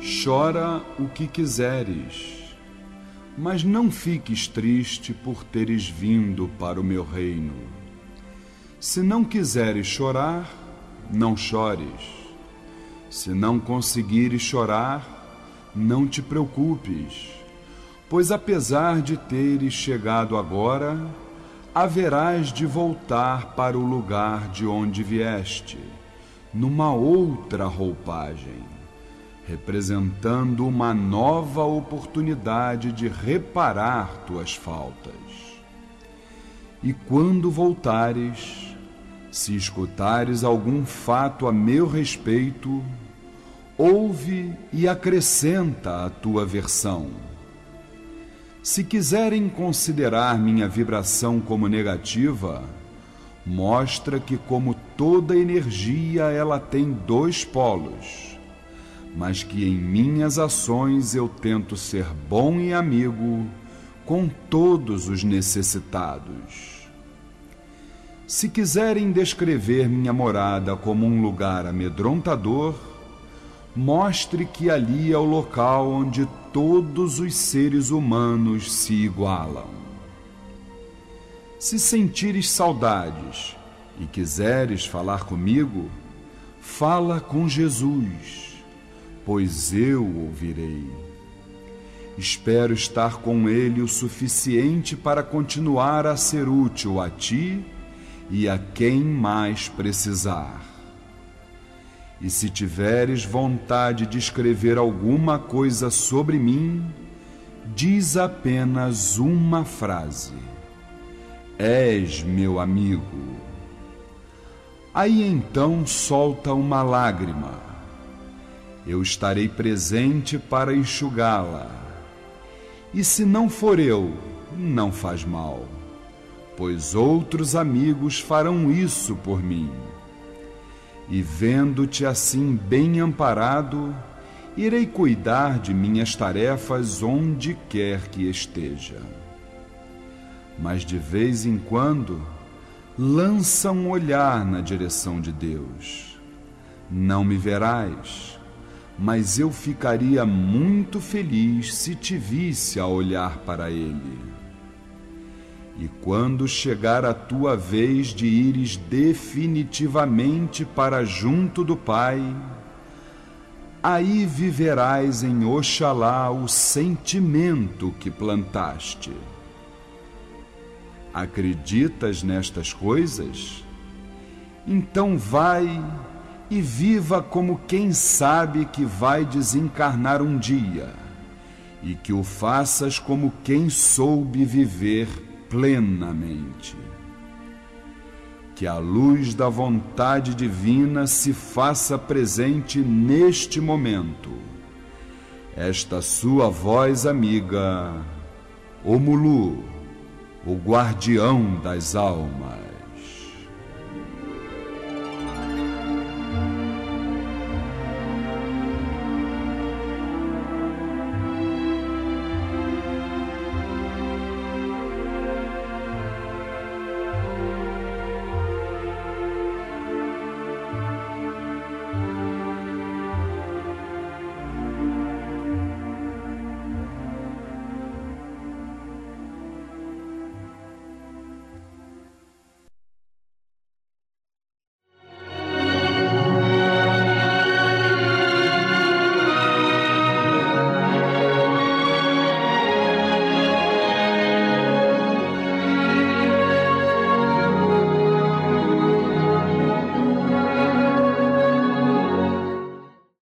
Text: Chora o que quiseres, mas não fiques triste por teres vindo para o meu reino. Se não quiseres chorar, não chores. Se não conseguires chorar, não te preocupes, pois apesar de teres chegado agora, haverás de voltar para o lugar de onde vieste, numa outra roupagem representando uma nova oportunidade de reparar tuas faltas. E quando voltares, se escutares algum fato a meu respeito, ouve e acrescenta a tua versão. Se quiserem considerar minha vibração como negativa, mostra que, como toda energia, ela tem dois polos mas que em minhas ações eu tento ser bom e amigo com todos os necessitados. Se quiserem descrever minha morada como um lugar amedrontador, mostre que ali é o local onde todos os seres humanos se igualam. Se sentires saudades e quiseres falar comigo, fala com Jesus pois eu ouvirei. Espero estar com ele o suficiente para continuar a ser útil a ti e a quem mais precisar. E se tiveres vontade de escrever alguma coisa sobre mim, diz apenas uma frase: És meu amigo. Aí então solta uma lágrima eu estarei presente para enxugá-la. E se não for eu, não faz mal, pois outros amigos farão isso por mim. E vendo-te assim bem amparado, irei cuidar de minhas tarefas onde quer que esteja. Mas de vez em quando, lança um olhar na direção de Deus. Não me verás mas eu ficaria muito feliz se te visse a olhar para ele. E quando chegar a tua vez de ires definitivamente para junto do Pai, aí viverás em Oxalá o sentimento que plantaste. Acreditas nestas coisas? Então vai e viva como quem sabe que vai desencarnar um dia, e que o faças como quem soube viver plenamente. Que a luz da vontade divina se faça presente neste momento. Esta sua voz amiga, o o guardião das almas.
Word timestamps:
Chora 0.00 0.80
o 0.96 1.08
que 1.08 1.26
quiseres, 1.26 2.54
mas 3.36 3.64
não 3.64 3.90
fiques 3.90 4.46
triste 4.46 5.12
por 5.12 5.42
teres 5.42 5.88
vindo 5.88 6.48
para 6.56 6.80
o 6.80 6.84
meu 6.84 7.02
reino. 7.02 7.52
Se 8.78 9.02
não 9.02 9.24
quiseres 9.24 9.88
chorar, 9.88 10.48
não 11.12 11.36
chores. 11.36 11.90
Se 13.10 13.30
não 13.30 13.58
conseguires 13.58 14.40
chorar, 14.40 15.04
não 15.74 16.06
te 16.06 16.22
preocupes, 16.22 17.30
pois 18.08 18.30
apesar 18.30 19.02
de 19.02 19.16
teres 19.16 19.74
chegado 19.74 20.36
agora, 20.36 20.96
haverás 21.74 22.52
de 22.52 22.64
voltar 22.64 23.56
para 23.56 23.76
o 23.76 23.84
lugar 23.84 24.48
de 24.50 24.64
onde 24.64 25.02
vieste, 25.02 25.78
numa 26.54 26.92
outra 26.92 27.64
roupagem 27.64 28.77
representando 29.48 30.66
uma 30.66 30.92
nova 30.92 31.64
oportunidade 31.64 32.92
de 32.92 33.08
reparar 33.08 34.24
tuas 34.26 34.54
faltas. 34.54 35.14
E 36.82 36.92
quando 36.92 37.50
voltares, 37.50 38.76
se 39.32 39.56
escutares 39.56 40.44
algum 40.44 40.84
fato 40.84 41.46
a 41.46 41.52
meu 41.52 41.88
respeito, 41.88 42.84
ouve 43.78 44.54
e 44.70 44.86
acrescenta 44.86 46.04
a 46.04 46.10
tua 46.10 46.44
versão. 46.44 47.08
Se 48.62 48.84
quiserem 48.84 49.48
considerar 49.48 50.38
minha 50.38 50.68
vibração 50.68 51.40
como 51.40 51.68
negativa, 51.68 52.62
mostra 53.46 54.20
que, 54.20 54.36
como 54.36 54.74
toda 54.94 55.34
energia, 55.34 56.24
ela 56.24 56.60
tem 56.60 56.92
dois 56.92 57.46
polos 57.46 58.37
mas 59.16 59.42
que 59.42 59.64
em 59.64 59.74
minhas 59.74 60.38
ações 60.38 61.14
eu 61.14 61.28
tento 61.28 61.76
ser 61.76 62.06
bom 62.28 62.60
e 62.60 62.72
amigo 62.72 63.46
com 64.04 64.28
todos 64.48 65.08
os 65.08 65.22
necessitados. 65.22 66.88
Se 68.26 68.48
quiserem 68.48 69.12
descrever 69.12 69.88
minha 69.88 70.12
morada 70.12 70.76
como 70.76 71.06
um 71.06 71.20
lugar 71.22 71.66
amedrontador, 71.66 72.74
mostre 73.74 74.44
que 74.44 74.70
ali 74.70 75.12
é 75.12 75.18
o 75.18 75.24
local 75.24 75.90
onde 75.90 76.26
todos 76.52 77.20
os 77.20 77.34
seres 77.34 77.90
humanos 77.90 78.72
se 78.72 78.94
igualam. 78.94 79.68
Se 81.58 81.78
sentires 81.78 82.48
saudades 82.50 83.56
e 84.00 84.06
quiseres 84.06 84.86
falar 84.86 85.24
comigo, 85.24 85.90
fala 86.60 87.20
com 87.20 87.48
Jesus 87.48 88.47
pois 89.28 89.74
eu 89.74 90.06
ouvirei. 90.22 90.90
Espero 92.16 92.72
estar 92.72 93.16
com 93.16 93.46
ele 93.46 93.82
o 93.82 93.86
suficiente 93.86 94.96
para 94.96 95.22
continuar 95.22 96.06
a 96.06 96.16
ser 96.16 96.48
útil 96.48 96.98
a 96.98 97.10
ti 97.10 97.62
e 98.30 98.48
a 98.48 98.56
quem 98.58 99.04
mais 99.04 99.68
precisar. 99.68 100.62
E 102.22 102.30
se 102.30 102.48
tiveres 102.48 103.22
vontade 103.22 104.06
de 104.06 104.16
escrever 104.16 104.78
alguma 104.78 105.38
coisa 105.38 105.90
sobre 105.90 106.38
mim, 106.38 106.82
diz 107.76 108.16
apenas 108.16 109.18
uma 109.18 109.62
frase: 109.62 110.32
És 111.58 112.22
meu 112.22 112.58
amigo. 112.58 113.36
Aí 114.94 115.22
então 115.22 115.86
solta 115.86 116.54
uma 116.54 116.82
lágrima 116.82 117.67
eu 118.88 119.02
estarei 119.02 119.46
presente 119.46 120.38
para 120.38 120.74
enxugá-la. 120.74 121.70
E 122.94 123.04
se 123.04 123.26
não 123.26 123.50
for 123.50 123.78
eu, 123.78 124.14
não 124.56 124.90
faz 124.90 125.26
mal, 125.26 125.68
pois 126.56 126.94
outros 126.94 127.54
amigos 127.54 128.18
farão 128.18 128.72
isso 128.72 129.14
por 129.16 129.42
mim. 129.42 129.70
E 131.10 131.20
vendo-te 131.20 132.06
assim 132.06 132.56
bem 132.56 132.98
amparado, 132.98 133.94
irei 134.56 134.86
cuidar 134.86 135.58
de 135.58 135.74
minhas 135.74 136.16
tarefas 136.16 137.02
onde 137.02 137.58
quer 137.68 138.08
que 138.08 138.28
esteja. 138.28 139.02
Mas 140.58 140.82
de 140.82 140.96
vez 140.96 141.44
em 141.44 141.58
quando, 141.58 142.26
lança 142.98 143.70
um 143.70 143.90
olhar 143.90 144.46
na 144.46 144.62
direção 144.62 145.20
de 145.20 145.30
Deus. 145.30 146.18
Não 146.90 147.22
me 147.22 147.36
verás 147.36 148.37
mas 148.98 149.38
eu 149.38 149.52
ficaria 149.52 150.26
muito 150.26 151.00
feliz 151.00 151.72
se 151.74 151.94
te 151.94 152.16
visse 152.16 152.80
a 152.80 152.86
olhar 152.86 153.38
para 153.38 153.70
ele. 153.70 154.18
E 155.78 155.86
quando 156.02 156.48
chegar 156.48 157.04
a 157.04 157.14
tua 157.14 157.56
vez 157.56 158.08
de 158.08 158.26
ires 158.26 158.76
definitivamente 158.76 160.64
para 160.64 161.04
junto 161.04 161.62
do 161.62 161.76
Pai, 161.76 162.20
aí 163.80 164.26
viverás 164.26 165.22
em 165.22 165.44
Oxalá 165.44 166.28
o 166.32 166.48
sentimento 166.48 167.94
que 168.00 168.10
plantaste. 168.10 169.12
Acreditas 171.14 172.24
nestas 172.24 172.72
coisas? 172.72 173.64
Então 174.66 175.16
vai 175.16 175.80
e 176.50 176.60
viva 176.60 177.22
como 177.22 177.60
quem 177.66 177.92
sabe 177.92 178.64
que 178.64 178.84
vai 178.84 179.24
desencarnar 179.24 180.22
um 180.22 180.38
dia, 180.38 180.92
e 181.82 181.94
que 181.94 182.12
o 182.12 182.22
faças 182.22 182.98
como 182.98 183.32
quem 183.44 183.68
soube 183.68 184.44
viver 184.44 185.08
plenamente. 185.48 186.76
Que 188.54 188.66
a 188.66 188.78
luz 188.78 189.34
da 189.34 189.48
vontade 189.48 190.34
divina 190.34 191.06
se 191.06 191.32
faça 191.32 191.96
presente 191.96 192.80
neste 192.80 193.60
momento. 193.60 194.30
Esta 195.56 196.02
sua 196.02 196.48
voz 196.48 197.06
amiga, 197.06 197.94
o 198.84 198.98
o 200.46 200.54
guardião 200.54 201.60
das 201.62 201.94
almas. 201.94 202.67